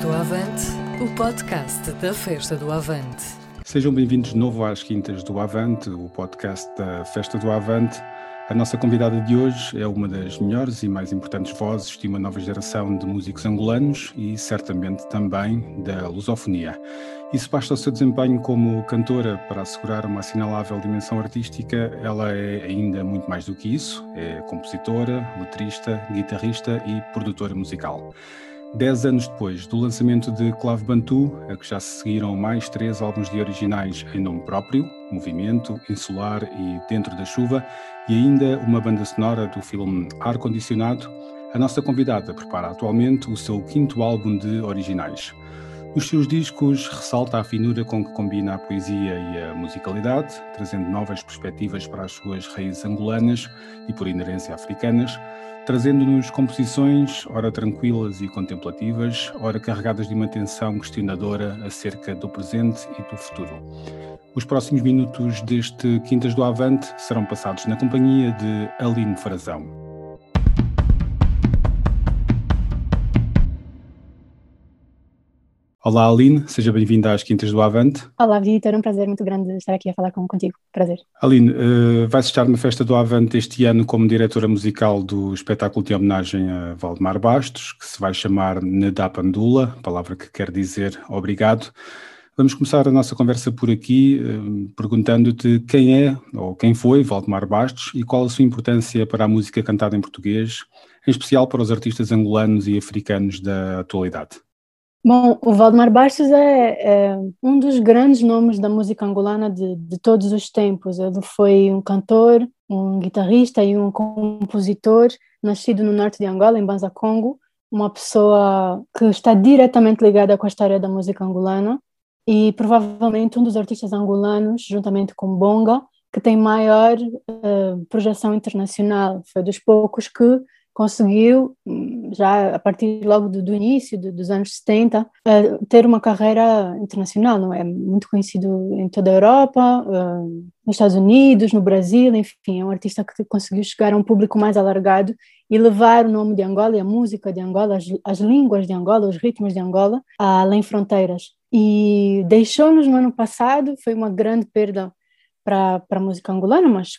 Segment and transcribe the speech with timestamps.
[0.00, 0.66] Do Avante,
[1.02, 3.22] o podcast da Festa do Avante.
[3.64, 8.00] Sejam bem-vindos de novo às Quintas do Avante, o podcast da Festa do Avante.
[8.48, 12.18] A nossa convidada de hoje é uma das melhores e mais importantes vozes de uma
[12.18, 16.80] nova geração de músicos angolanos e certamente também da lusofonia.
[17.32, 22.64] Isso basta o seu desempenho como cantora para assegurar uma assinalável dimensão artística, ela é
[22.64, 28.14] ainda muito mais do que isso, é compositora, letrista, guitarrista e produtora musical.
[28.74, 33.02] Dez anos depois do lançamento de Clave Bantu, a que já se seguiram mais três
[33.02, 37.66] álbuns de originais em nome próprio, Movimento, Insular e Dentro da Chuva,
[38.08, 41.10] e ainda uma banda sonora do filme Ar Condicionado,
[41.52, 45.34] a nossa convidada prepara atualmente o seu quinto álbum de originais.
[45.94, 50.88] Nos seus discos ressalta a finura com que combina a poesia e a musicalidade, trazendo
[50.88, 53.50] novas perspectivas para as suas raízes angolanas
[53.88, 55.10] e, por inerência, africanas,
[55.66, 62.88] trazendo-nos composições, ora tranquilas e contemplativas, ora carregadas de uma tensão questionadora acerca do presente
[62.96, 63.60] e do futuro.
[64.36, 69.89] Os próximos minutos deste Quintas do Avante serão passados na companhia de Aline Frazão.
[75.82, 78.06] Olá Aline, seja bem-vinda às Quintas do Avante.
[78.18, 80.98] Olá Vitor, é um prazer muito grande estar aqui a falar contigo, prazer.
[81.22, 85.82] Aline, uh, vais estar na Festa do Avante este ano como diretora musical do espetáculo
[85.82, 91.72] de homenagem a Valdemar Bastos, que se vai chamar Nedapandula, palavra que quer dizer obrigado.
[92.36, 97.46] Vamos começar a nossa conversa por aqui, uh, perguntando-te quem é ou quem foi Valdemar
[97.46, 100.58] Bastos e qual a sua importância para a música cantada em português,
[101.08, 104.40] em especial para os artistas angolanos e africanos da atualidade.
[105.02, 109.98] Bom, o Valdemar Bastos é, é, um dos grandes nomes da música angolana de, de,
[109.98, 110.98] todos os tempos.
[110.98, 115.08] Ele foi um cantor, um guitarrista e um compositor,
[115.42, 117.40] nascido no norte de Angola, em Banza Congo,
[117.70, 121.80] uma pessoa que está diretamente ligada com a história da música angolana
[122.26, 125.80] e provavelmente um dos artistas angolanos, juntamente com Bonga,
[126.12, 129.22] que tem maior uh, projeção internacional.
[129.32, 130.40] Foi dos poucos que
[130.74, 131.56] conseguiu,
[132.12, 136.00] já a partir logo do, do início do, dos anos 70, uh, eh, ter uma
[136.00, 137.64] carreira internacional, não é?
[137.64, 138.48] Muito conhecido
[138.78, 143.24] em toda a Europa, uh, nos Estados Unidos, no Brasil, enfim, é um artista que
[143.24, 145.14] conseguiu chegar a um público mais alargado
[145.50, 148.72] e levar o nome de Angola e a música de Angola, as, as línguas de
[148.72, 151.34] Angola, os ritmos de Angola, além fronteiras.
[151.52, 154.92] E deixou-nos no ano passado, foi uma grande perda
[155.44, 156.92] para a música angolana, mas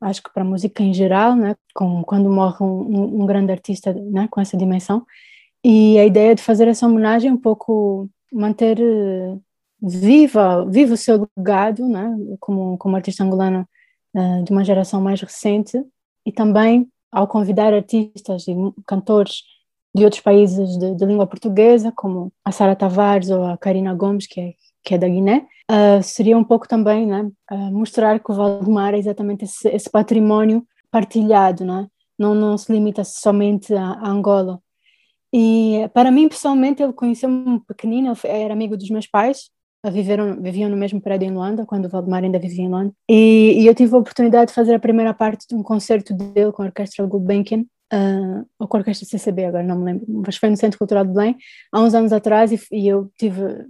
[0.00, 3.92] acho que para a música em geral, né, com, quando morre um, um, grande artista
[3.92, 5.04] né, com essa dimensão.
[5.62, 9.36] E a ideia de fazer essa homenagem um pouco manter eh,
[9.80, 13.66] viva, viva o seu legado, né, como, como artista angolano
[14.14, 15.82] uh, de uma geração mais recente,
[16.26, 18.54] e também ao convidar artistas e
[18.86, 19.42] cantores
[19.94, 24.26] de outros países de, de língua portuguesa, como a Sara Tavares ou a Karina Gomes,
[24.26, 28.30] que é, que é da Guiné, uh, seria um pouco também né, uh, mostrar que
[28.30, 31.88] o Valdemar é exatamente esse, esse património partilhado, né?
[32.18, 34.60] não, não se limita somente a, a Angola.
[35.32, 39.50] E para mim, pessoalmente, ele conheceu-me pequenino, era amigo dos meus pais,
[39.90, 42.92] viveram, viviam no mesmo prédio em Luanda, quando o Valdemar ainda vivia em Luanda.
[43.10, 46.52] E, e, eu tive a oportunidade de fazer a primeira parte de um concerto dele
[46.52, 47.62] com a Orquestra Gulbenkian,
[47.92, 51.04] uh, ou com a Orquestra CCB, agora não me lembro, mas foi no Centro Cultural
[51.04, 51.36] de Belém,
[51.72, 53.66] há uns anos atrás, e, e eu tive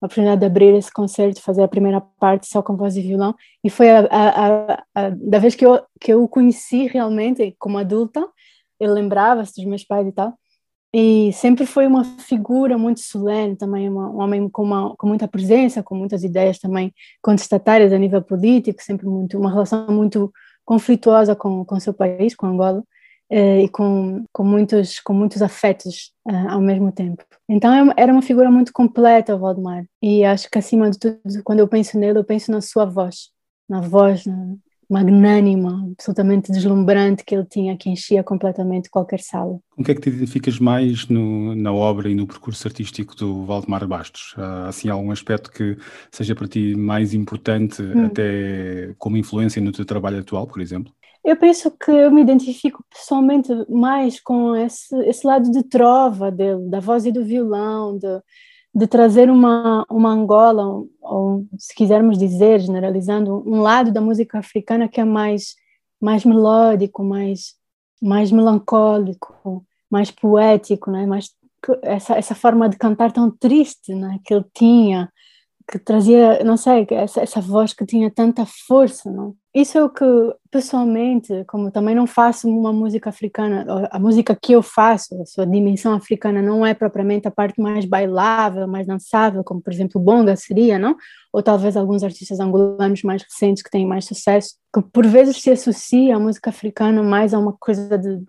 [0.00, 3.34] a oportunidade de abrir esse concerto, fazer a primeira parte só com voz e violão,
[3.64, 7.78] e foi a, a, a, da vez que eu, que eu o conheci realmente como
[7.78, 8.26] adulta,
[8.78, 10.34] ele lembrava-se dos meus pais e tal,
[10.92, 15.28] e sempre foi uma figura muito solene, também uma, um homem com, uma, com muita
[15.28, 20.32] presença, com muitas ideias também contestatárias a nível político, sempre muito uma relação muito
[20.64, 22.82] conflituosa com com seu país, com Angola,
[23.30, 27.24] e com, com, muitos, com muitos afetos uh, ao mesmo tempo.
[27.48, 31.18] Então é era uma figura muito completa, o Valdemar, e acho que acima de tudo,
[31.44, 33.30] quando eu penso nele, eu penso na sua voz,
[33.68, 34.24] na voz
[34.88, 39.58] magnânima, absolutamente deslumbrante que ele tinha, que enchia completamente qualquer sala.
[39.70, 43.44] Com que é que te identificas mais no, na obra e no percurso artístico do
[43.44, 44.34] Valdemar Bastos?
[44.36, 45.76] Há assim algum aspecto que
[46.10, 48.06] seja para ti mais importante, hum.
[48.06, 50.92] até como influência no teu trabalho atual, por exemplo?
[51.26, 56.70] Eu penso que eu me identifico pessoalmente mais com esse, esse lado de trova dele,
[56.70, 58.22] da voz e do violão, de,
[58.72, 64.86] de trazer uma, uma Angola, ou se quisermos dizer, generalizando, um lado da música africana
[64.86, 65.56] que é mais,
[66.00, 67.56] mais melódico, mais,
[68.00, 71.06] mais melancólico, mais poético, né?
[71.06, 71.30] mais,
[71.82, 74.20] essa, essa forma de cantar tão triste né?
[74.24, 75.12] que ele tinha,
[75.68, 79.34] que trazia, não sei, essa, essa voz que tinha tanta força, não?
[79.52, 80.04] Isso é o que,
[80.48, 85.44] pessoalmente, como também não faço uma música africana, a música que eu faço, a sua
[85.44, 90.36] dimensão africana não é propriamente a parte mais bailável, mais dançável, como, por exemplo, bonga
[90.36, 90.94] seria, não?
[91.32, 95.50] Ou talvez alguns artistas angolanos mais recentes que têm mais sucesso, que por vezes se
[95.50, 98.22] associa a música africana mais a uma coisa de,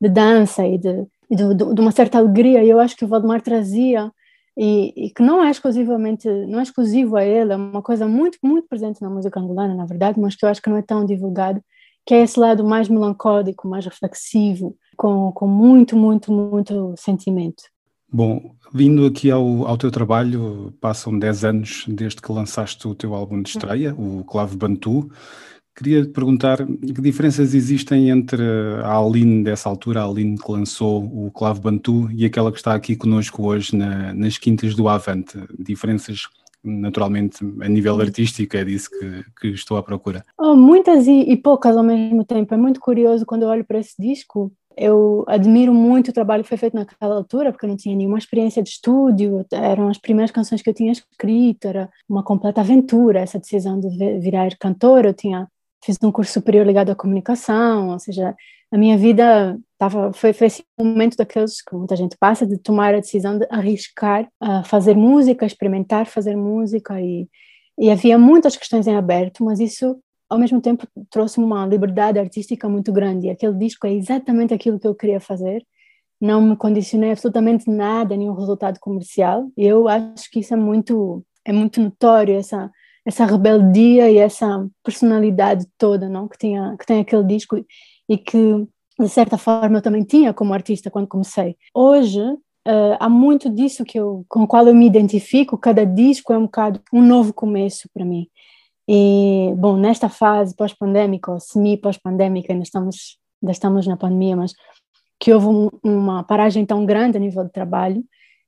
[0.00, 3.40] de dança e de, de, de uma certa alegria, e eu acho que o Valdemar
[3.40, 4.12] trazia
[4.56, 8.38] e, e, que não é exclusivamente, não é exclusivo a ele, é uma coisa muito,
[8.42, 11.04] muito presente na música angolana, na verdade, mas que eu acho que não é tão
[11.04, 11.60] divulgado,
[12.06, 17.64] que é esse lado mais melancólico, mais reflexivo, com, com muito, muito, muito sentimento.
[18.12, 23.12] Bom, vindo aqui ao, ao teu trabalho, passam 10 anos desde que lançaste o teu
[23.12, 25.10] álbum de estreia, o Clave Bantu,
[25.76, 28.42] Queria perguntar que diferenças existem entre
[28.84, 32.74] a Aline dessa altura, a Aline que lançou o Clave Bantu, e aquela que está
[32.74, 35.36] aqui conosco hoje na, nas Quintas do Avante.
[35.58, 36.28] Diferenças,
[36.62, 40.24] naturalmente, a nível artístico, é disso que, que estou à procura.
[40.38, 42.54] Oh, muitas e, e, poucas ao mesmo tempo.
[42.54, 44.52] É muito curioso quando eu olho para esse disco.
[44.76, 48.18] Eu admiro muito o trabalho que foi feito naquela altura, porque eu não tinha nenhuma
[48.18, 53.20] experiência de estúdio, eram as primeiras canções que eu tinha escrito, era uma completa aventura
[53.20, 53.88] essa decisão de
[54.18, 55.08] virar cantora.
[55.08, 55.48] Eu tinha
[55.84, 58.34] fiz um curso superior ligado à comunicação, ou seja,
[58.72, 62.94] a minha vida tava, foi, foi esse momento daqueles que muita gente passa, de tomar
[62.94, 67.28] a decisão de arriscar a fazer música, experimentar fazer música, e,
[67.78, 69.96] e havia muitas questões em aberto, mas isso
[70.28, 74.80] ao mesmo tempo trouxe-me uma liberdade artística muito grande, e aquele disco é exatamente aquilo
[74.80, 75.62] que eu queria fazer,
[76.20, 81.22] não me condicionei absolutamente nada, nenhum resultado comercial, e eu acho que isso é muito,
[81.44, 82.70] é muito notório, essa
[83.04, 87.64] essa rebeldia e essa personalidade toda, não, que tinha que tem aquele disco
[88.08, 88.66] e que
[88.98, 91.56] de certa forma eu também tinha como artista quando comecei.
[91.74, 95.58] Hoje uh, há muito disso que eu com o qual eu me identifico.
[95.58, 98.28] Cada disco é um bocado um novo começo para mim.
[98.88, 104.54] E bom, nesta fase pós-pandêmica ou semi pós-pandêmica, ainda estamos ainda estamos na pandemia, mas
[105.20, 108.04] que houve um, uma paragem tão grande a nível de trabalho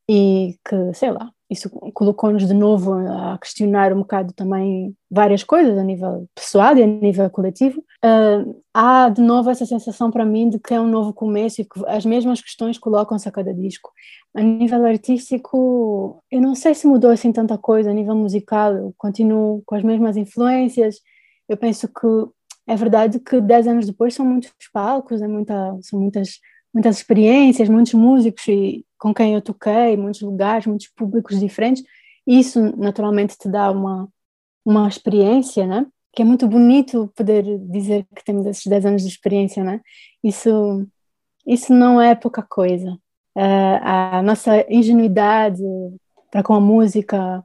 [0.09, 5.79] e que, sei lá, isso colocou-nos de novo a questionar um bocado também várias coisas
[5.79, 7.81] a nível pessoal e a nível coletivo.
[8.05, 11.65] Uh, há de novo essa sensação para mim de que é um novo começo e
[11.65, 13.93] que as mesmas questões colocam-se a cada disco.
[14.35, 17.91] A nível artístico, eu não sei se mudou assim tanta coisa.
[17.91, 20.97] A nível musical, eu continuo com as mesmas influências.
[21.49, 22.07] Eu penso que
[22.67, 26.41] é verdade que dez anos depois são muitos palcos, é muita, são muitas
[26.77, 31.83] muitas experiências, muitos músicos e, com quem eu toquei, muitos lugares, muitos públicos diferentes.
[32.27, 34.07] Isso naturalmente te dá uma
[34.63, 35.87] uma experiência, né?
[36.13, 39.81] Que é muito bonito poder dizer que temos esses 10 anos de experiência, né?
[40.23, 40.87] Isso
[41.47, 42.93] isso não é pouca coisa.
[43.35, 45.63] Uh, a nossa ingenuidade
[46.31, 47.43] para com a música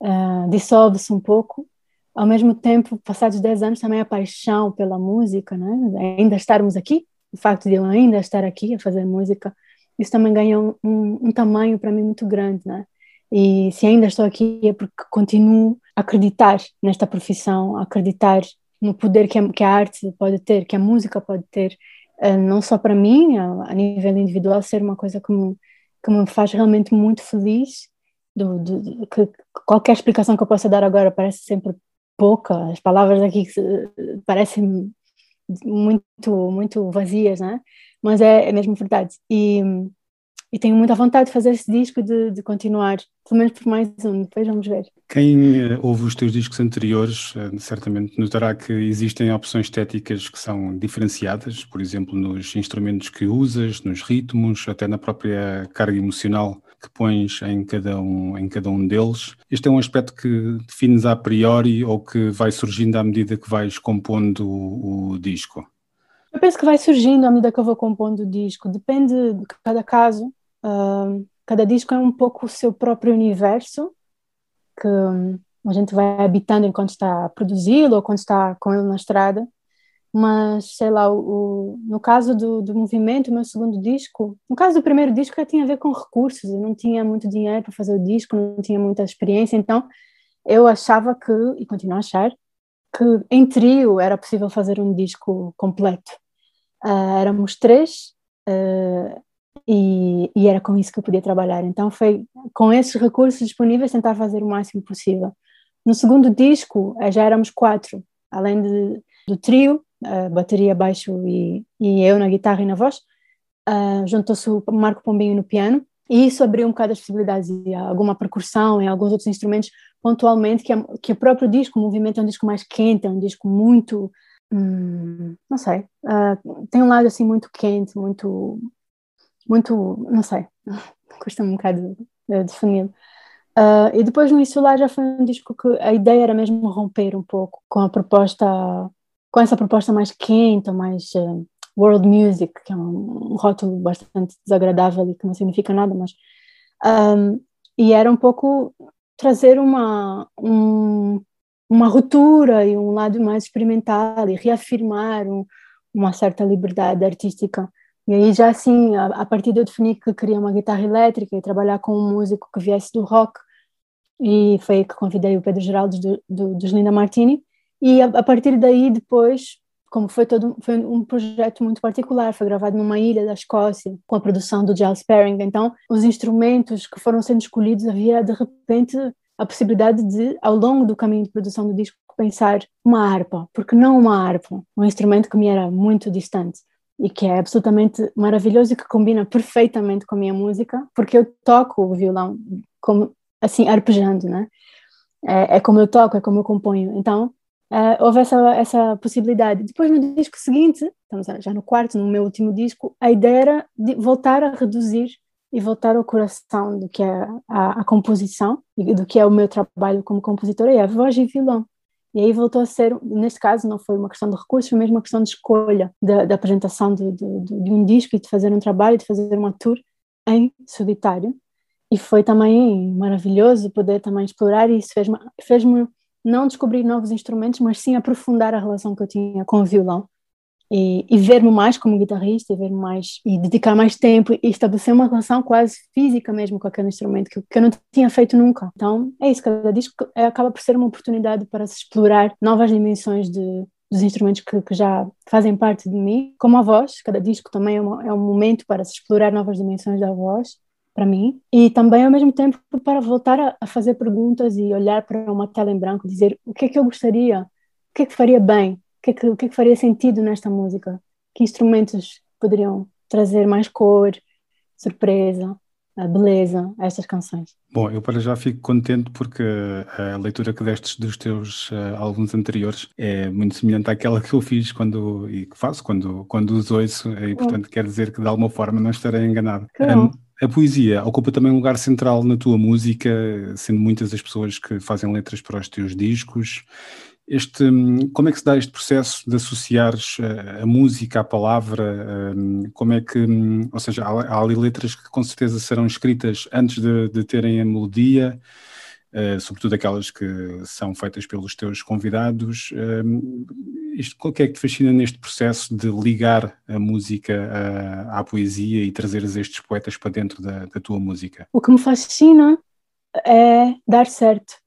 [0.00, 1.68] uh, dissolve-se um pouco.
[2.14, 6.16] Ao mesmo tempo, passados 10 anos, também a paixão pela música, né?
[6.18, 9.54] ainda estarmos aqui, o facto de eu ainda estar aqui a fazer música,
[9.98, 12.86] isso também ganha um, um, um tamanho para mim muito grande, né?
[13.30, 18.42] E se ainda estou aqui é porque continuo a acreditar nesta profissão, a acreditar
[18.80, 21.78] no poder que a, que a arte pode ter, que a música pode ter,
[22.22, 25.56] uh, não só para mim, a, nível individual, ser uma coisa que me,
[26.04, 27.88] que me faz realmente muito feliz.
[28.34, 29.28] Do, do, que
[29.66, 31.74] qualquer explicação que eu possa dar agora parece sempre
[32.16, 33.46] pouca, as palavras aqui
[34.26, 34.92] parecem
[35.64, 37.60] muito, muito vazias, né?
[38.02, 39.14] Mas é, é mesmo verdade.
[39.30, 39.60] E,
[40.52, 43.88] e tenho muita vontade de fazer esse disco de, de continuar, pelo menos por mais
[44.04, 44.84] um, depois vamos ver.
[45.08, 50.38] Quem uh, ouve os teus discos anteriores uh, certamente notará que existem opções estéticas que
[50.38, 56.62] são diferenciadas, por exemplo, nos instrumentos que usas, nos ritmos, até na própria carga emocional
[56.82, 59.36] que pões em cada um, em cada um deles.
[59.50, 63.48] Este é um aspecto que defines a priori ou que vai surgindo à medida que
[63.48, 65.66] vais compondo o, o disco?
[66.32, 68.68] Eu penso que vai surgindo à medida que eu vou compondo o disco.
[68.68, 70.32] Depende de cada caso.
[70.64, 73.92] Uh, cada disco é um pouco o seu próprio universo
[74.80, 78.96] que a gente vai habitando enquanto está a produzi-lo ou quando está com ele na
[78.96, 79.46] estrada
[80.12, 84.82] mas sei lá, o, no caso do, do movimento, meu segundo disco, no caso do
[84.82, 87.94] primeiro disco, já tinha a ver com recursos, eu não tinha muito dinheiro para fazer
[87.94, 89.88] o disco, não tinha muita experiência, então
[90.44, 92.30] eu achava que, e continuo a achar,
[92.94, 96.12] que em trio era possível fazer um disco completo.
[96.84, 98.12] Uh, éramos três
[98.48, 99.22] uh,
[99.66, 101.64] e, e, era com isso que eu podia trabalhar.
[101.64, 105.32] Então foi com esses recursos disponíveis tentar fazer o máximo possível.
[105.86, 111.64] No segundo disco uh, já éramos quatro, além de, do trio, uh, bateria, baixo e,
[111.80, 113.00] e, eu na guitarra e na voz.
[113.68, 117.72] Uh, Juntou-se o Marco Pombinho no piano E isso abriu um bocado as possibilidades e
[117.74, 119.70] alguma percussão e alguns outros instrumentos
[120.02, 123.10] pontualmente, que, é, que o próprio disco, o movimento é um disco mais quente, é
[123.10, 124.10] um disco muito,
[124.52, 128.58] hum, não sei, uh, tem um lado assim muito quente, muito,
[129.48, 130.46] muito, não sei,
[131.22, 131.96] custa um bocado
[132.28, 132.90] uh.
[133.54, 137.14] Uh, e depois no Insular já foi um disco que a ideia era mesmo romper
[137.14, 138.46] um pouco com a proposta,
[139.32, 141.46] com essa proposta mais quente, mais uh,
[141.76, 146.12] world music, que é um, rótulo bastante desagradável e que não significa nada, mas
[146.84, 147.40] um,
[147.78, 148.74] e era um pouco
[149.16, 151.22] trazer uma um,
[151.68, 155.46] uma ruptura e um lado mais experimental e reafirmar um,
[155.94, 157.72] uma certa liberdade artística.
[158.06, 161.36] E aí já assim, a, a partir de eu definir que queria uma guitarra elétrica
[161.36, 163.40] e trabalhar com um músico que viesse do rock,
[164.20, 167.42] e foi que convidei o Pedro Geraldo do, do, dos Linda Martini,
[167.82, 169.58] e a, a, partir daí depois,
[169.90, 174.14] como foi todo foi um projeto muito particular, foi gravado numa ilha da Escócia, com
[174.14, 178.96] a produção do Giles Perring, então os instrumentos que foram sendo escolhidos, havia de repente
[179.36, 183.74] a possibilidade de, ao longo do caminho de produção do disco, pensar uma harpa, porque
[183.74, 186.60] não uma harpa, um instrumento que me era muito distante
[187.00, 191.26] e que é absolutamente maravilhoso e que combina perfeitamente com a minha música, porque eu
[191.44, 192.38] toco o violão
[192.80, 194.46] como assim arpejando, né?
[195.24, 196.96] É, é como eu toco, é como eu componho.
[196.96, 197.32] Então
[197.72, 199.64] é, houve essa essa possibilidade.
[199.64, 203.66] Depois no disco seguinte, estamos já no quarto, no meu último disco, a ideia era
[203.96, 205.08] voltar a reduzir
[205.50, 209.30] e voltar ao coração do que é a, a composição e do que é o
[209.30, 211.66] meu trabalho como compositora, é a voz e violão.
[212.14, 214.96] E aí voltou a ser, neste caso, não foi uma questão de recursos, foi mesmo
[214.96, 218.58] uma questão de escolha da, apresentação de, de, de, um disco e de fazer um
[218.58, 219.78] trabalho, de fazer uma tour
[220.28, 221.34] em solitário.
[221.90, 225.64] E foi também maravilhoso poder também explorar e isso fez-me fez
[226.24, 230.08] não descobrir novos instrumentos, mas sim aprofundar a relação que eu tinha com o violão.
[230.74, 234.94] E, e ver-me mais como guitarrista e ver mais e dedicar mais tempo e estabelecer
[234.94, 238.70] uma relação quase física mesmo com aquele instrumento que, que eu não tinha feito nunca.
[238.74, 242.70] Então é isso, cada disco é, acaba por ser uma oportunidade para se explorar novas
[242.70, 247.20] dimensões de, dos instrumentos que, que, já fazem parte de mim, como a voz, cada
[247.20, 250.56] disco também é, uma, é um momento para se explorar novas dimensões da voz
[250.94, 255.02] para mim e também ao mesmo tempo para voltar a, a, fazer perguntas e olhar
[255.02, 258.06] para uma tela em branco, dizer o que é que eu gostaria, o que é
[258.06, 261.02] que faria bem, que é que, o que é que faria sentido nesta música?
[261.34, 264.12] Que instrumentos poderiam trazer mais cor,
[264.76, 265.56] surpresa,
[266.10, 267.54] beleza a estas canções?
[267.72, 269.42] Bom, eu para já fico contente porque
[269.98, 274.40] a leitura que destes dos teus uh, álbuns anteriores é muito semelhante àquela que eu
[274.40, 278.28] fiz quando e que faço quando, quando os ouço, e portanto quer dizer que de
[278.28, 279.66] alguma forma não estarei enganado.
[279.80, 280.10] Um,
[280.42, 283.10] a poesia ocupa também um lugar central na tua música,
[283.56, 286.64] sendo muitas as pessoas que fazem letras para os teus discos
[287.26, 287.64] este,
[288.12, 292.34] como é que se dá este processo de associares a, eh, a música à palavra?
[292.36, 295.86] Um, como é que, um, ou seja, há, há, ali letras que com certeza serão
[295.86, 298.40] escritas antes de, de terem a melodia,
[299.14, 300.26] uh, sobretudo aquelas que
[300.64, 302.72] são feitas pelos teus convidados.
[302.72, 303.46] Um,
[303.94, 307.50] isto, o que é que te fascina neste processo de ligar a música
[308.10, 311.46] à, à poesia e trazeres estes poetas para dentro da, da tua música?
[311.52, 312.58] O que me fascina
[313.26, 314.62] é dar certo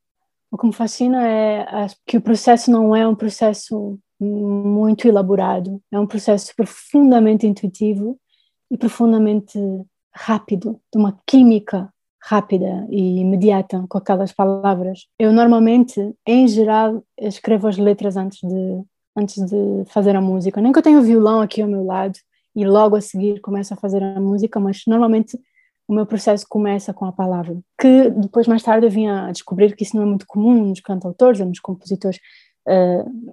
[0.56, 6.00] o que me fascina é que o processo não é um processo muito elaborado, é
[6.00, 8.18] um processo profundamente intuitivo
[8.72, 9.60] e profundamente
[10.14, 11.94] rápido, de uma química
[12.28, 15.06] rápida e imediata com aquelas palavras.
[15.20, 18.84] Eu normalmente, em geral, escrevo as letras antes de
[19.18, 20.60] antes de fazer a música.
[20.60, 22.18] Nem que eu tenha o violão aqui ao meu lado
[22.54, 25.40] e logo a seguir começo a fazer a música, mas normalmente
[25.88, 27.58] o meu processo começa com a palavra.
[27.80, 30.82] Que depois, mais tarde, eu vim a descobrir que isso não é muito comum nos
[30.82, 32.20] cantautores nos compositores.
[32.68, 33.26] Uh,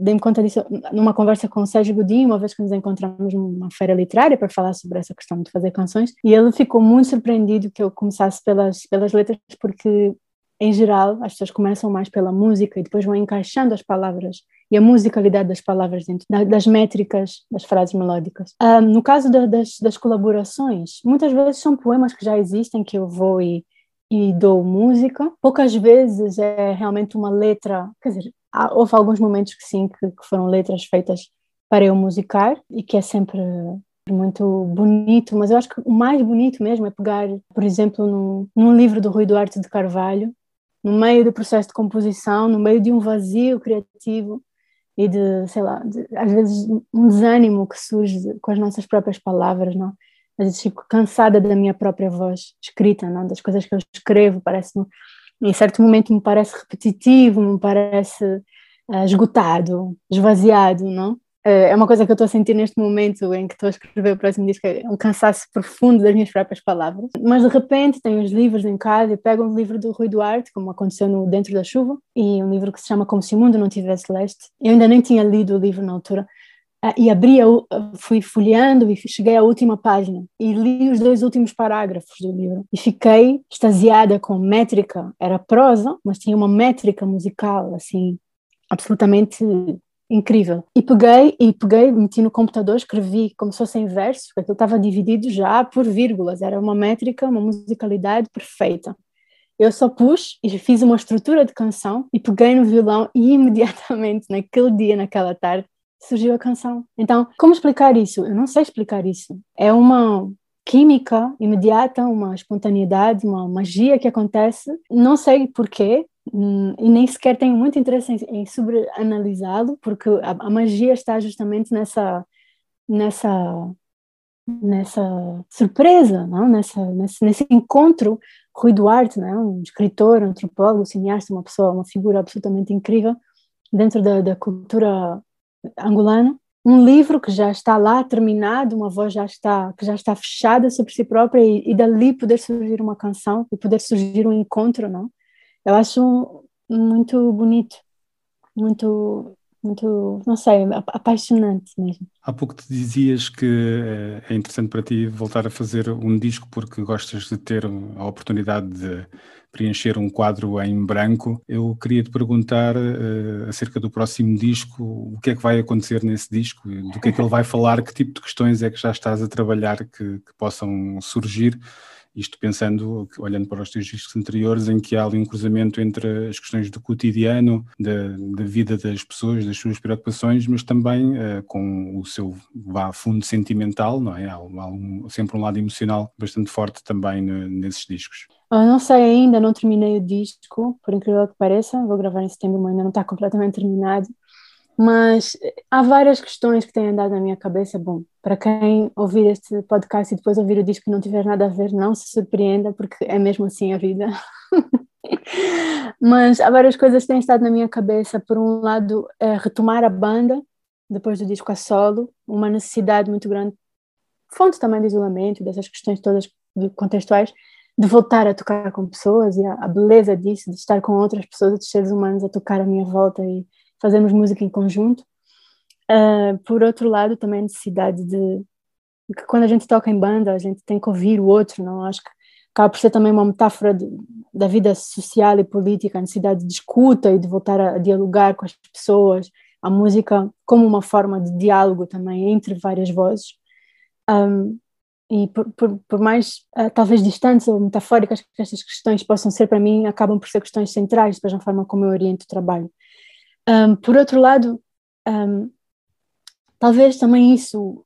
[0.00, 3.68] Dei-me conta disso numa conversa com o Sérgio Godinho, uma vez que nos encontramos numa
[3.72, 7.70] feira literária para falar sobre essa questão de fazer canções, e ele ficou muito surpreendido
[7.70, 10.14] que eu começasse pelas, pelas letras, porque,
[10.60, 14.38] em geral, as pessoas começam mais pela música e depois vão encaixando as palavras
[14.70, 18.54] e a musicalidade das palavras dentro das métricas das frases melódicas.
[18.62, 22.98] Um, no caso da, das, das colaborações, muitas vezes são poemas que já existem que
[22.98, 23.64] eu vou e,
[24.10, 29.54] e dou música, poucas vezes é realmente uma letra, quer dizer, há, houve alguns momentos
[29.54, 31.30] que sim, que, que foram letras feitas
[31.68, 33.40] para eu musicar e que é sempre
[34.08, 38.48] muito bonito, mas eu acho que o mais bonito mesmo é pegar, por exemplo, num,
[38.56, 40.32] num livro do Rui Duarte de Carvalho,
[40.82, 44.42] no meio do processo de composição, no meio de um vazio criativo,
[44.98, 49.16] e de, sei lá, de, às vezes um desânimo que surge com as nossas próprias
[49.16, 49.92] palavras, não?
[50.36, 53.24] Às vezes fico cansada da minha própria voz escrita, não?
[53.24, 54.84] Das coisas que eu escrevo, parece-me,
[55.40, 61.18] em certo momento me parece repetitivo, me parece uh, esgotado, esvaziado, não?
[61.48, 64.12] é uma coisa que eu estou a sentir neste momento em que estou a escrever
[64.12, 67.10] o próximo disco, é um cansaço profundo das minhas próprias palavras.
[67.22, 70.52] Mas de repente tenho os livros em casa e pego um livro do Rui Duarte,
[70.52, 73.38] como aconteceu no Dentro da Chuva, e um livro que se chama Como se o
[73.38, 74.50] Mundo Não Tivesse Leste.
[74.60, 76.28] Eu ainda nem tinha lido o livro na altura, ah,
[76.96, 77.38] e abri,
[77.96, 82.64] fui folheando e cheguei à última página e li os dois últimos parágrafos do livro
[82.72, 88.16] e fiquei extasiada com métrica, era prosa, mas tinha uma métrica musical assim
[88.70, 89.44] absolutamente
[90.10, 90.64] incrível.
[90.74, 94.78] E peguei e peguei, meti no computador, escrevi como se fosse em verso, porque estava
[94.78, 98.96] dividido já por vírgulas, era uma métrica, uma musicalidade perfeita.
[99.58, 104.26] Eu só pus e fiz uma estrutura de canção e peguei no violão e imediatamente,
[104.30, 105.66] naquele dia, naquela tarde,
[106.00, 106.84] surgiu a canção.
[106.96, 108.24] Então, como explicar isso?
[108.24, 109.38] Eu não sei explicar isso.
[109.56, 110.30] É uma
[110.64, 114.70] química imediata, uma espontaneidade, uma magia que acontece.
[114.90, 120.50] Não sei porquê, hum, e nem sequer tenho muito interesse em, sobreanalisá-lo, porque a, a,
[120.50, 122.24] magia está justamente nessa
[122.88, 123.74] nessa
[124.46, 126.48] nessa surpresa, não?
[126.48, 128.18] Nessa, nesse, nesse encontro.
[128.54, 129.58] Rui Duarte, não?
[129.58, 133.14] um escritor, antropólogo, cineasta, uma pessoa, uma figura absolutamente incrível
[133.72, 135.22] dentro da, da cultura
[135.78, 140.14] angolano, um livro que já está lá terminado, uma voz já está que já está
[140.14, 144.32] fechada sobre si própria e, e dali poder surgir uma canção e poder surgir um
[144.32, 145.10] encontro, não?
[145.64, 147.76] Eu acho muito bonito,
[148.56, 152.06] muito muito, não sei, apaixonante mesmo.
[152.22, 156.48] Há pouco te dizias que eh, é interessante para ti voltar a fazer um disco
[156.50, 159.06] porque gostas de ter a oportunidade de
[159.50, 161.42] preencher um quadro em branco.
[161.48, 166.02] Eu queria te perguntar uh, acerca do próximo disco, o que é que vai acontecer
[166.02, 168.80] nesse disco, do que é que ele vai falar, que tipo de questões é que
[168.80, 171.58] já estás a trabalhar que, que possam surgir.
[172.14, 176.28] Isto pensando, olhando para os teus discos anteriores, em que há ali um cruzamento entre
[176.28, 181.42] as questões do cotidiano, da, da vida das pessoas, das suas preocupações, mas também uh,
[181.46, 184.26] com o seu vá, fundo sentimental, não é?
[184.26, 188.26] Há, há um, sempre um lado emocional bastante forte também no, nesses discos.
[188.50, 192.28] Eu não sei ainda, não terminei o disco, por incrível que pareça, vou gravar em
[192.28, 194.08] setembro, mas ainda não está completamente terminado.
[194.80, 195.36] Mas
[195.68, 197.76] há várias questões que têm andado na minha cabeça.
[197.80, 201.46] Bom, para quem ouvir este podcast e depois ouvir o disco e não tiver nada
[201.46, 204.06] a ver, não se surpreenda, porque é mesmo assim a vida.
[206.00, 208.20] Mas há várias coisas que têm estado na minha cabeça.
[208.20, 210.40] Por um lado, é retomar a banda,
[210.88, 213.56] depois do disco a solo, uma necessidade muito grande,
[214.32, 216.28] fonte também de isolamento, dessas questões todas
[216.76, 217.32] contextuais,
[217.76, 221.26] de voltar a tocar com pessoas e a, a beleza disso, de estar com outras
[221.26, 223.44] pessoas, outros seres humanos a tocar à minha volta e
[223.80, 225.04] fazermos música em conjunto.
[225.90, 228.44] Uh, por outro lado, também a necessidade de,
[229.16, 231.84] que quando a gente toca em banda, a gente tem que ouvir o outro, não?
[231.84, 232.10] Acho que
[232.52, 233.88] acaba por ser também uma metáfora de,
[234.32, 238.34] da vida social e política, a necessidade de escuta e de voltar a, a dialogar
[238.34, 239.30] com as pessoas,
[239.62, 243.34] a música como uma forma de diálogo também entre várias vozes.
[244.10, 244.58] Um,
[245.10, 249.46] e por, por, por mais uh, talvez distantes ou metafóricas que estas questões possam ser
[249.46, 252.70] para mim, acabam por ser questões centrais depois na forma como eu oriento o trabalho.
[253.48, 254.60] Um, por outro lado,
[255.08, 255.50] um,
[256.58, 257.82] talvez também isso,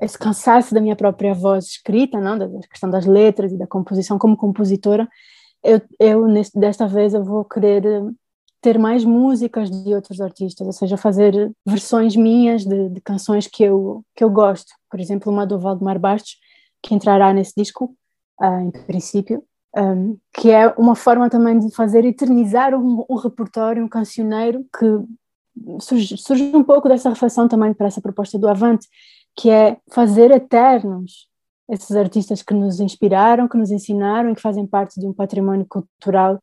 [0.00, 4.18] esse cansaço da minha própria voz escrita, não, da questão das letras e da composição
[4.18, 5.06] como compositora,
[5.62, 7.82] eu, eu neste, desta vez eu vou querer
[8.62, 13.62] ter mais músicas de outros artistas, ou seja, fazer versões minhas de, de canções que
[13.62, 14.72] eu, que eu gosto.
[14.90, 16.38] Por exemplo, uma do Valdemar Bastos,
[16.82, 17.94] que entrará nesse disco,
[18.40, 19.44] uh, em princípio,
[19.76, 25.80] um, que é uma forma também de fazer eternizar um, um repertório, um cancioneiro, que
[25.80, 28.88] surge, surge um pouco dessa reflexão também para essa proposta do Avante,
[29.36, 31.28] que é fazer eternos
[31.68, 35.66] esses artistas que nos inspiraram, que nos ensinaram e que fazem parte de um património
[35.68, 36.38] cultural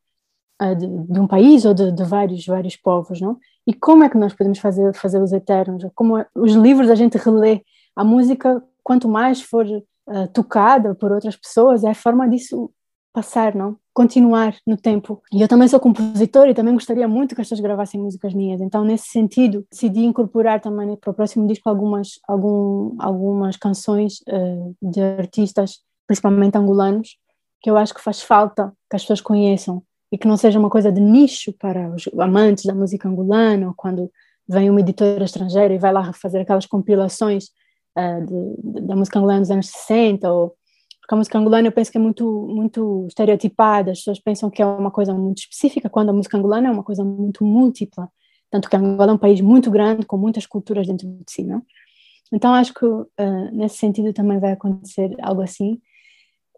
[0.62, 3.38] uh, de, de, um país ou de, de, vários vários povos, não?
[3.66, 5.84] E como é que nós podemos fazer fazer os eternos?
[5.96, 7.64] Como é, os livros a gente relê,
[7.96, 12.70] a música quanto mais for uh, tocada por outras pessoas, é a forma disso
[13.14, 13.78] passar, não?
[13.94, 15.22] Continuar no tempo.
[15.32, 18.60] E eu também sou compositora e também gostaria muito que as pessoas gravassem músicas minhas.
[18.60, 24.76] Então, nesse sentido, decidi incorporar também para o próximo disco algumas, algum, algumas canções uh,
[24.82, 27.18] de artistas, principalmente angolanos,
[27.62, 30.70] que eu acho que faz falta que as pessoas conheçam e que não seja uma
[30.70, 34.12] coisa de nicho para os amantes da música angolana, ou quando
[34.50, 37.46] vem uma editora estrangeira e vai lá fazer aquelas compilações
[37.98, 40.56] uh, de, de, da música angolana dos anos 60 ou
[41.14, 44.66] a música angolana eu penso que é muito, muito estereotipada, as pessoas pensam que é
[44.66, 48.10] uma coisa muito específica, quando a música angolana é uma coisa muito múltipla,
[48.54, 51.64] tanto que Angola é um país muito grande, com muitas culturas dentro de si, não?
[52.32, 53.06] Então acho que uh,
[53.52, 55.80] nesse sentido também vai acontecer algo assim.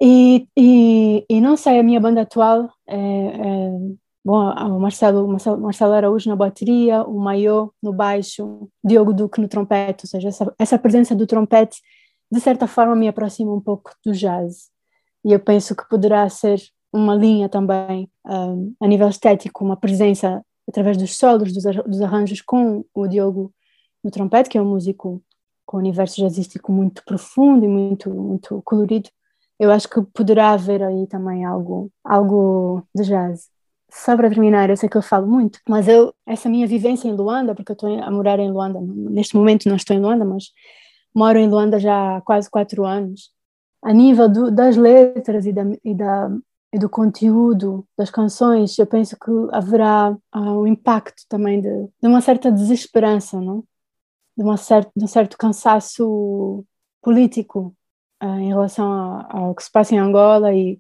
[0.02, 3.70] E, e, e, não sei, a minha banda atual é, é,
[4.26, 9.48] bom, o Marcelo, Marcelo, Marcelo Araújo na bateria, o Maiô no baixo, Diogo Duque no
[9.48, 11.80] trompete, ou seja, essa, essa presença do trompete
[12.36, 14.69] de certa forma me aproxima um pouco do jazz.
[15.24, 16.62] E eu penso que poderá ser
[16.93, 22.84] uma linha também, um, a nível estético, uma presença através dos solos, dos, arranjos com
[22.93, 23.54] o Diogo
[24.04, 25.24] no trompete, que é um músico
[25.65, 29.10] com um universo jazzístico muito profundo e muito, muito colorido.
[29.58, 33.50] Eu acho que poderá haver aí também algo, algo de jazz.
[33.89, 37.15] Só para terminar, eu sei que eu falo muito, mas eu, essa minha vivência em
[37.15, 40.52] Luanda, porque eu estou a morar em Luanda, neste momento não estou em Luanda, mas
[41.15, 43.32] moro em Luanda já há quase quatro anos,
[43.82, 46.32] a nível do, das letras e, da, e, da,
[46.73, 51.69] e, do conteúdo das canções, eu penso que haverá uh, um impacto também de,
[52.01, 53.63] de, uma certa desesperança, não?
[54.36, 56.65] De, uma certa, de um certo cansaço
[57.01, 57.75] político
[58.21, 60.80] uh, em relação ao que se passa em Angola e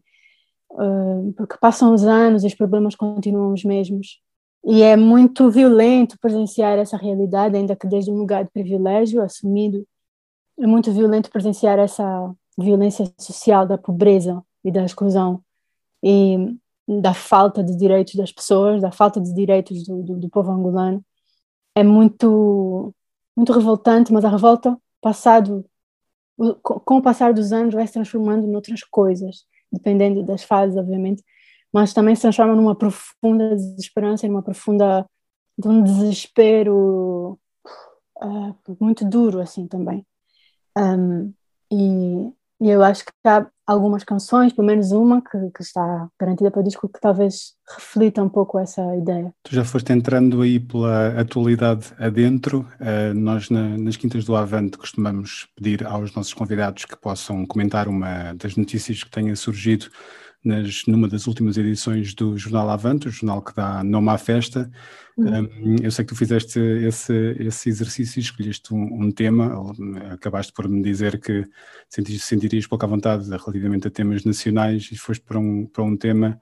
[0.71, 4.19] uh, porque passam os anos e os problemas continuam os mesmos.
[4.65, 9.85] E é muito violento presenciar essa realidade, ainda que desde um lugar de privilégio assumido
[10.59, 15.43] é muito violento presenciar essa violência social da pobreza e da exclusão
[16.01, 20.51] e da falta de direitos das pessoas, da falta de direitos do, do, do povo
[20.51, 21.03] angolano.
[21.75, 22.93] É muito,
[23.35, 25.65] muito revoltante, mas a revolta, passado,
[26.63, 31.23] com o passar dos anos, vai se transformando em outras coisas, dependendo das fases, obviamente,
[31.73, 35.05] mas também se transforma numa profunda desesperança, numa profunda,
[35.57, 37.37] de um desespero
[38.21, 40.05] uh, muito duro, assim, também.
[40.77, 41.33] Um,
[41.71, 46.51] e, e, eu acho que há algumas canções, pelo menos uma, que, que, está garantida
[46.51, 49.33] para o disco, que talvez reflita um pouco essa ideia.
[49.43, 52.67] Tu já foste entrando aí pela atualidade adentro.
[52.79, 57.87] Uh, nós, na, nas Quintas do Avante, costumamos pedir aos nossos convidados que possam comentar
[57.87, 59.87] uma das notícias que tenha surgido
[60.45, 64.71] nas, numa das últimas edições do Jornal Avante, o jornal que dá nome à festa.
[65.17, 65.43] Uhum.
[65.43, 69.53] Um, eu sei que tu fizeste esse, esse exercício, escolheste um, um, tema,
[70.11, 71.45] acabaste por me dizer que
[71.89, 76.39] sentirias, sentirias pouca vontade relativamente a temas nacionais e foste para um, para um tema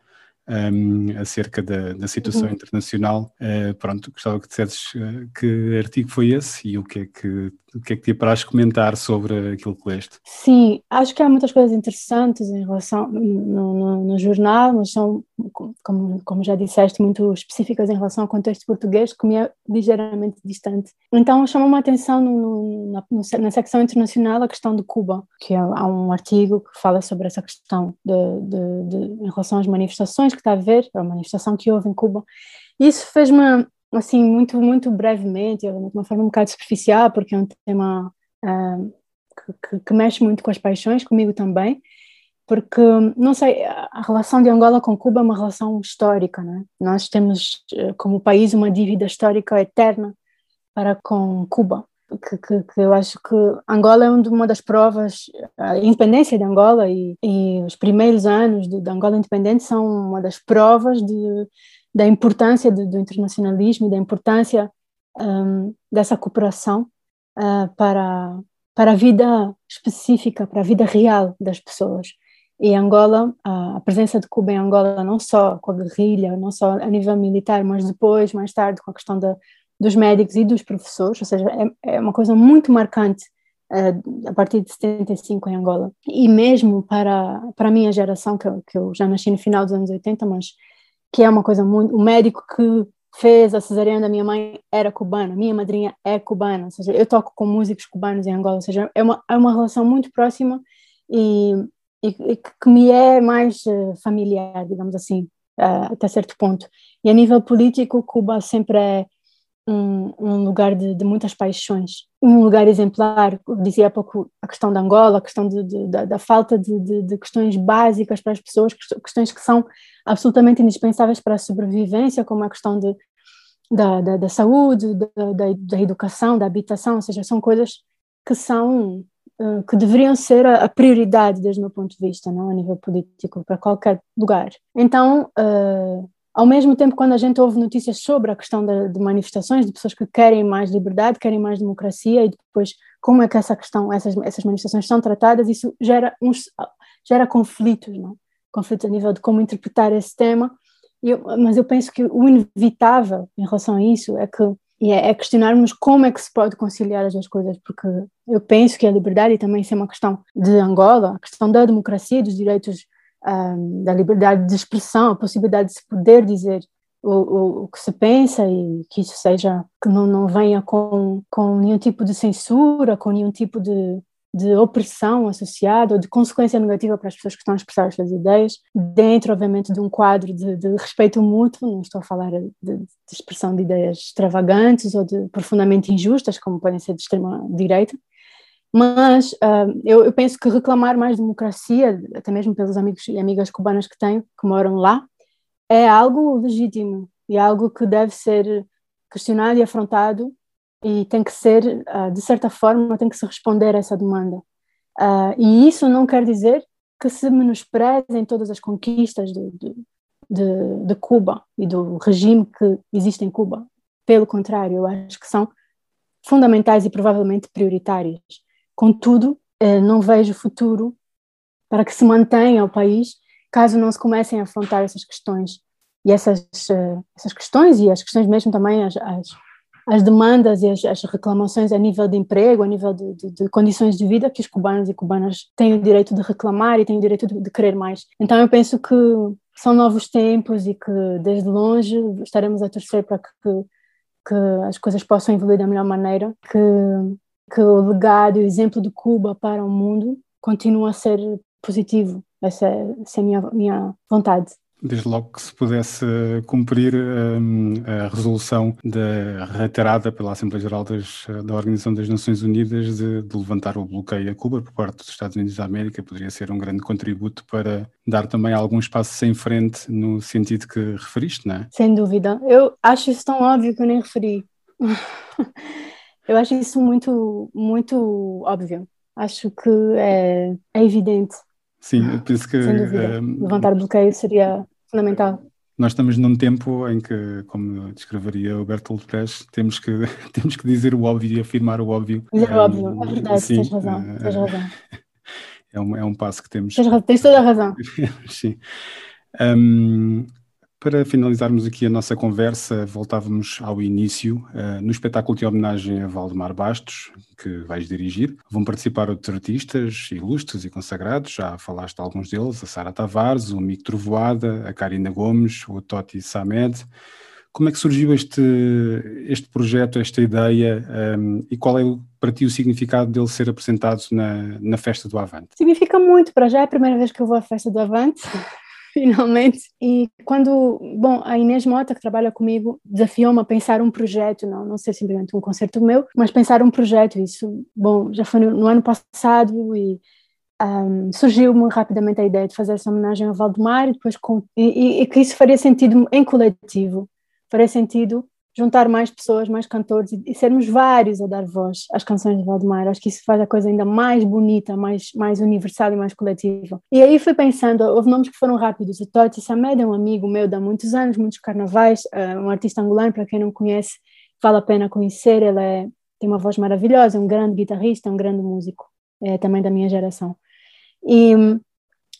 [0.48, 2.54] um, acerca da, da situação uhum.
[2.54, 3.34] internacional.
[3.40, 7.52] Uh, pronto, gostava que dissesses uh, que artigo foi esse e o que é que,
[7.76, 10.20] o que, é que te apraz comentar sobre aquilo que leste.
[10.24, 15.24] Sim, acho que há muitas coisas interessantes em relação no, no, no jornal, mas são,
[15.82, 20.40] como, como já disseste, muito específicas em relação ao contexto português, que me é ligeiramente
[20.44, 20.92] distante.
[21.12, 23.04] Então chamou-me a atenção no, na,
[23.40, 27.28] na secção internacional a questão de Cuba, que é, há um artigo que fala sobre
[27.28, 31.58] essa questão de, de, de, em relação às manifestações que está a ver, a manifestação
[31.58, 32.24] que houve em Cuba.
[32.80, 37.48] Isso fez-me, assim, muito, muito brevemente, de uma forma um bocado superficial, porque é um
[37.66, 38.94] tema uh,
[39.70, 41.82] que, que, mexe muito com as paixões, comigo também,
[42.48, 42.82] porque,
[43.16, 46.66] não sei, a relação de Angola com Cuba é uma relação histórica, né?
[46.80, 50.14] Nós temos, eh, como país, uma dívida histórica eterna
[50.74, 51.86] para com Cuba
[52.18, 53.36] que, que, que, eu acho que
[53.68, 55.26] Angola é uma das provas,
[55.58, 60.40] a independência de Angola e, e os primeiros anos de, Angola independente são uma das
[60.40, 61.48] provas de,
[61.94, 64.72] da importância do, do internacionalismo e da importância
[65.20, 66.88] um, dessa cooperação
[67.38, 68.40] uh, para,
[68.74, 72.10] para a vida específica, para a vida real das pessoas.
[72.60, 76.72] E Angola, a presença de Cuba em Angola, não só com a guerrilha, não só
[76.74, 79.20] a nível militar, mas depois, mais tarde, com a questão
[79.80, 83.26] dos médicos e dos professores, ou seja, é, é uma coisa muito marcante
[83.72, 85.92] uh, a partir de 75 em Angola.
[86.08, 89.74] E mesmo para, para a minha geração, que que eu já nasci no final dos
[89.74, 90.54] anos 80, mas
[91.14, 91.96] que é uma coisa muito.
[91.96, 96.66] O médico que fez a cesariana da minha mãe era cubano, minha madrinha é cubana,
[96.66, 99.54] ou seja, eu toco com músicos cubanos em Angola, ou seja, é uma, é uma
[99.54, 100.60] relação muito próxima
[101.08, 101.54] e,
[102.04, 105.28] e, e que me é mais uh, familiar, digamos assim,
[105.60, 106.68] uh, até certo ponto.
[107.04, 109.06] E a nível político, Cuba sempre é
[109.68, 113.40] um, um lugar de, de, muitas paixões, um lugar exemplar.
[113.48, 116.58] Eu dizia há pouco a questão da Angola, a questão de, de, da, da, falta
[116.58, 119.66] de, questões básicas para as pessoas, questões que são
[120.06, 122.80] absolutamente indispensáveis para a sobrevivência, como a questão
[123.72, 127.82] da, da, da saúde, da, da, da, educação, da habitação, ou seja, são coisas
[128.26, 129.04] que são
[129.40, 132.54] uh, que deveriam ser a, a, prioridade desde o meu ponto de vista, não a
[132.54, 134.50] nível político para qualquer lugar.
[134.76, 139.00] Então uh, ao mesmo tempo, quando a gente ouve notícias sobre a questão de, de,
[139.00, 143.38] manifestações, de pessoas que querem mais liberdade, querem mais democracia, e depois como é que
[143.38, 146.50] essa questão, essas, essas manifestações são tratadas, isso gera, uns,
[147.08, 148.18] gera conflitos, não?
[148.52, 150.52] conflitos a nível de como interpretar esse tema,
[151.02, 154.44] eu, mas eu penso que o inevitável em relação a isso é que
[154.82, 157.88] é, é questionarmos como é que se pode conciliar as duas coisas, porque
[158.28, 161.52] eu penso que a liberdade, e também isso é uma questão de Angola, a questão
[161.52, 162.86] da democracia, dos direitos
[163.28, 166.62] um, da liberdade de expressão, a possibilidade de se poder dizer
[167.02, 171.58] o, o, que se pensa e que isso seja, que não, não venha com, com
[171.58, 174.02] nenhum tipo de censura, com nenhum tipo de,
[174.34, 177.96] de opressão associada ou de consequência negativa para as pessoas que estão a expressar as
[177.96, 182.32] suas ideias, dentro, obviamente, de um quadro de, de respeito mútuo, não estou a falar
[182.32, 187.98] de, de, expressão de ideias extravagantes ou de profundamente injustas, como podem ser de extrema-direita,
[188.74, 193.52] mas uh, eu, eu, penso que reclamar mais democracia, até mesmo pelos amigos e amigas
[193.52, 195.06] cubanas que tenho, que moram lá,
[195.70, 198.66] é algo legítimo e algo que deve ser
[199.12, 200.34] questionado e afrontado
[200.84, 204.38] e tem que ser, uh, de certa forma, tem que se responder a essa demanda.
[205.00, 206.64] Uh, e isso não quer dizer
[207.00, 209.76] que se menosprezem todas as conquistas de, de,
[210.30, 213.68] de, de, Cuba e do regime que existe em Cuba.
[214.06, 215.48] Pelo contrário, eu acho que são
[216.26, 218.22] fundamentais e provavelmente prioritárias.
[218.76, 220.96] Contudo, eh, não vejo futuro
[221.70, 223.16] para que se mantenha o país
[223.54, 225.60] caso não se comecem a afrontar essas questões.
[226.06, 229.28] E essas, uh, essas questões, e as questões mesmo também, as, as,
[229.88, 233.50] as demandas e as, as, reclamações a nível de emprego, a nível de, de, de,
[233.50, 236.98] condições de vida que os cubanos e cubanas têm o direito de reclamar e têm
[236.98, 238.06] o direito de, de querer mais.
[238.20, 238.96] Então eu penso que
[239.56, 243.50] são novos tempos e que desde longe estaremos a torcer para que,
[244.28, 244.36] que
[244.68, 246.58] as coisas possam evoluir da melhor maneira, que,
[247.52, 251.20] que o legado e o exemplo de Cuba para o mundo continue a ser
[251.62, 254.54] positivo essa, essa é a minha, minha vontade
[254.84, 256.06] desde logo que se pudesse
[256.46, 262.98] cumprir um, a resolução da, reiterada pela Assembleia Geral das, da Organização das Nações Unidas
[262.98, 266.30] de, de, levantar o bloqueio a Cuba por parte dos Estados Unidos da América, poderia
[266.30, 271.48] ser um grande contributo para dar também alguns passos em frente no sentido que referiste,
[271.48, 271.68] não é?
[271.72, 272.42] Sem dúvida.
[272.46, 274.46] Eu acho isso tão óbvio que eu nem referi.
[276.28, 278.88] eu acho isso muito, muito óbvio.
[279.16, 281.36] Acho que é, é evidente
[281.84, 282.64] Sim, eu penso que.
[282.64, 283.20] Sem dúvida.
[283.22, 285.44] Um, Levantar bloqueio seria fundamental.
[285.78, 289.92] Nós estamos num tempo em que, como descreveria o Bertolt Brecht, temos que,
[290.32, 292.24] temos que dizer o óbvio e afirmar o óbvio.
[292.32, 294.60] Dizer o óbvio, é verdade, sim, tens razão, uh, tens razão.
[295.76, 296.76] É um, é um passo que temos.
[296.76, 297.76] Tens, tens toda a razão.
[298.30, 298.60] sim.
[299.42, 300.28] Um,
[300.84, 304.46] para finalizarmos aqui a nossa conversa, voltávamos ao início.
[304.54, 307.10] Uh, no espetáculo de homenagem a Valdemar Bastos,
[307.42, 312.62] que vais dirigir, vão participar outros artistas ilustres e consagrados, já falaste de alguns deles,
[312.62, 316.86] a Sara Tavares, o Mico Trovoada, a Karina Gomes, o Toti Samed.
[317.54, 318.42] Como é que surgiu este,
[319.28, 320.86] este projeto, esta ideia
[321.18, 321.84] um, e qual é
[322.20, 325.50] para ti o significado dele ser apresentado na, na Festa do Avante?
[325.56, 328.22] Significa muito, para já é a primeira vez que eu vou à Festa do Avante
[329.34, 329.60] finalmente.
[329.82, 334.66] E quando, bom, a Inês Mota, que trabalha comigo, desafiou-me a pensar um projeto, não,
[334.66, 337.20] não ser simplesmente um concerto meu, mas pensar um projeto.
[337.20, 340.00] Isso, bom, já foi no, no ano passado e
[340.62, 345.02] um, surgiu-me rapidamente a ideia de fazer essa homenagem ao Valdemar e depois com, e,
[345.02, 347.10] e, que isso faria sentido em coletivo,
[347.50, 348.26] faria sentido
[348.56, 352.44] juntar mais pessoas, mais cantores e, e, sermos vários a dar voz às canções de
[352.44, 352.88] Valdemar.
[352.88, 356.80] Acho que isso faz a coisa ainda mais bonita, mais, mais universal e mais coletiva.
[356.92, 359.00] E aí fui pensando, houve nomes que foram rápidos.
[359.02, 362.50] O Toti Samed é um amigo meu de há muitos anos, muitos carnavais, uh, um
[362.50, 363.94] artista angolano, para quem não conhece,
[364.42, 365.42] vale a pena conhecer.
[365.42, 365.88] Ele é,
[366.20, 368.86] tem uma voz maravilhosa, é um grande guitarrista, é um grande músico,
[369.24, 370.36] é também da minha geração.
[371.06, 371.34] E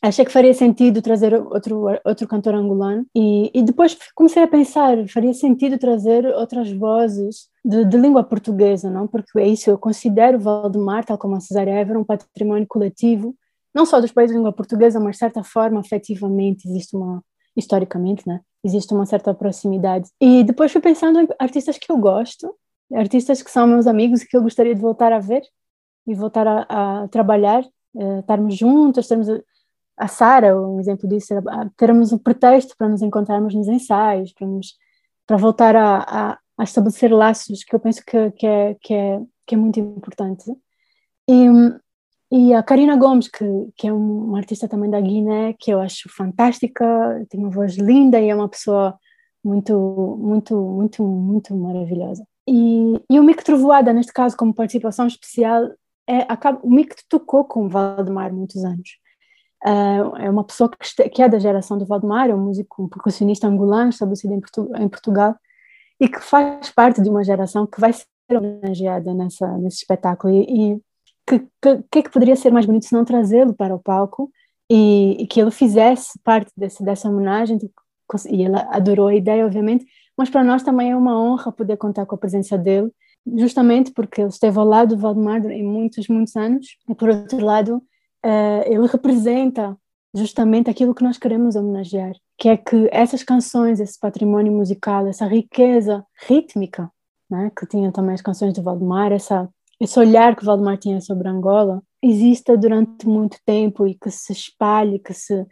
[0.04, 5.08] achei que faria sentido trazer outro, outro cantor angolano e, e depois comecei a pensar,
[5.08, 9.08] faria sentido trazer outras vozes de, de, língua portuguesa, não?
[9.08, 13.34] Porque é isso, eu considero Valdemar, tal como a Cesária Évora, um patrimônio coletivo,
[13.74, 17.24] não só dos países de língua portuguesa, mas de certa forma, afetivamente, existe uma,
[17.56, 18.42] historicamente, né?
[18.62, 20.10] Existe uma certa proximidade.
[20.20, 22.54] E depois fui pensando em artistas que eu gosto,
[22.94, 25.42] artistas que são meus amigos e que eu gostaria de voltar a ver
[26.06, 27.64] e voltar a, a trabalhar,
[27.96, 29.28] uh, estarmos juntos, termos
[29.98, 34.48] a Sara, um exemplo disso, era termos um pretexto para nos encontrarmos nos ensaios, para,
[34.48, 34.76] nos,
[35.28, 39.22] para voltar a, a, a estabelecer laços, que eu penso que, que, é, que, é,
[39.46, 40.46] que é muito importante.
[41.30, 41.46] E,
[42.32, 46.10] e a Karina Gomes, que, que é uma artista também da Guiné, que eu acho
[46.10, 46.86] fantástica,
[47.30, 48.98] tem uma voz linda e é uma pessoa
[49.44, 52.26] muito, muito, muito, muito maravilhosa.
[52.48, 55.70] E, e o Mico Trovoada, neste caso, como participação especial,
[56.08, 59.03] é, acaba, o Mico tocou com o Valdemar muitos anos.
[59.66, 62.90] Uh, é uma pessoa que, que, é da geração do Valdemar, é um músico, um
[62.90, 65.36] percussionista angolano, estabelecido em, Portu em, Portugal,
[66.00, 70.34] e que faz parte de uma geração que vai ser homenageada nessa, nesse espetáculo.
[70.34, 70.82] E, e
[71.26, 74.30] que, que, que, é que poderia ser mais bonito se não trazê-lo para o palco
[74.70, 77.58] e, e, que ele fizesse parte desse, dessa homenagem,
[78.30, 79.86] e ele adorou a ideia, obviamente,
[80.18, 82.92] mas para nós também é uma honra poder contar com a presença dele,
[83.38, 87.44] justamente porque ele esteve ao lado do Valdemar em muitos, muitos anos, e por outro
[87.44, 87.82] lado,
[88.26, 89.78] uh, ele representa
[90.16, 95.26] justamente aquilo que nós queremos homenagear, que é que essas canções, esse patrimônio musical, essa
[95.26, 96.92] riqueza rítmica,
[97.30, 101.28] né, que tinham também as canções de Valdemar, essa, esse olhar que Valdemar tinha sobre
[101.28, 105.46] Angola, exista durante muito tempo e que se espalhe, que se,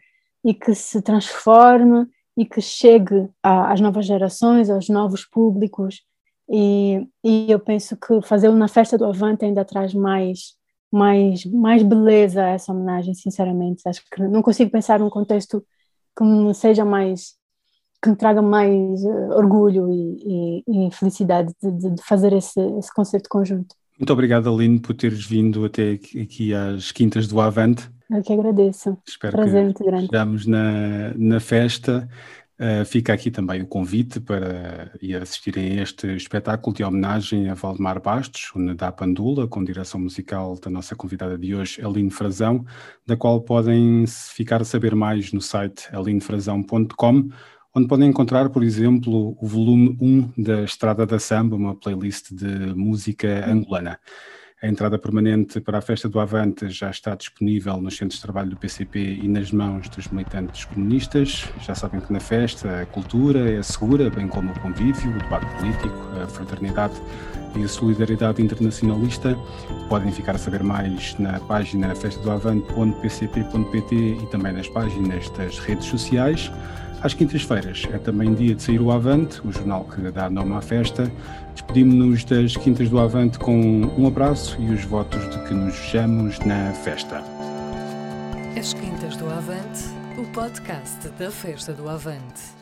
[0.43, 2.05] e que se transforme
[2.37, 6.01] e que chegue às novas gerações, aos novos públicos.
[6.49, 10.55] E, e eu penso que fazê-lo na festa do Avante ainda traz mais
[10.91, 13.87] mais, mais beleza a essa homenagem, sinceramente.
[13.87, 15.63] Acho que não consigo pensar num contexto
[16.17, 17.39] que me seja mais
[18.03, 22.91] que me traga mais uh, orgulho e, e, e felicidade de, de, fazer esse, esse
[22.91, 23.75] concerto conjunto.
[23.99, 27.87] Muito obrigado, Aline, por teres vindo até aqui às Quintas do Avante.
[28.09, 28.97] Eu que agradeço.
[29.07, 30.05] Espero Prazer que muito grande.
[30.05, 32.09] estejamos na, na festa
[32.61, 37.55] Uh, fica aqui também o convite para ir assistirem a este espetáculo de homenagem a
[37.55, 42.63] Valdemar Bastos, Nadá Pandula, com direção musical da nossa convidada de hoje, Aline Frazão,
[43.03, 47.29] da qual podem ficar a saber mais no site alinefrazão.com,
[47.75, 52.75] onde podem encontrar, por exemplo, o volume 1 da Estrada da Samba, uma playlist de
[52.75, 53.99] música angolana.
[54.63, 58.51] A entrada permanente para a festa do Avante já está disponível nos centros de trabalho
[58.51, 61.49] do PCP e nas mãos dos militantes comunistas.
[61.61, 65.47] Já sabem que na festa a cultura é segura, bem como o convívio, o debate
[65.57, 66.93] político, a fraternidade
[67.55, 69.35] e a solidariedade internacionalista.
[69.89, 76.51] Podem ficar a saber mais na página festadoavante.pcp.pt e também nas páginas das redes sociais.
[77.01, 80.61] Às quintas-feiras é também dia de sair o Avante, o jornal que dá nome à
[80.61, 81.11] festa.
[81.61, 83.55] Despedimos-nos das Quintas do Avante com
[83.97, 87.23] um abraço e os votos de que nos vejamos na festa.
[88.57, 89.83] As Quintas do Avante,
[90.17, 92.60] o podcast da Festa do Avante.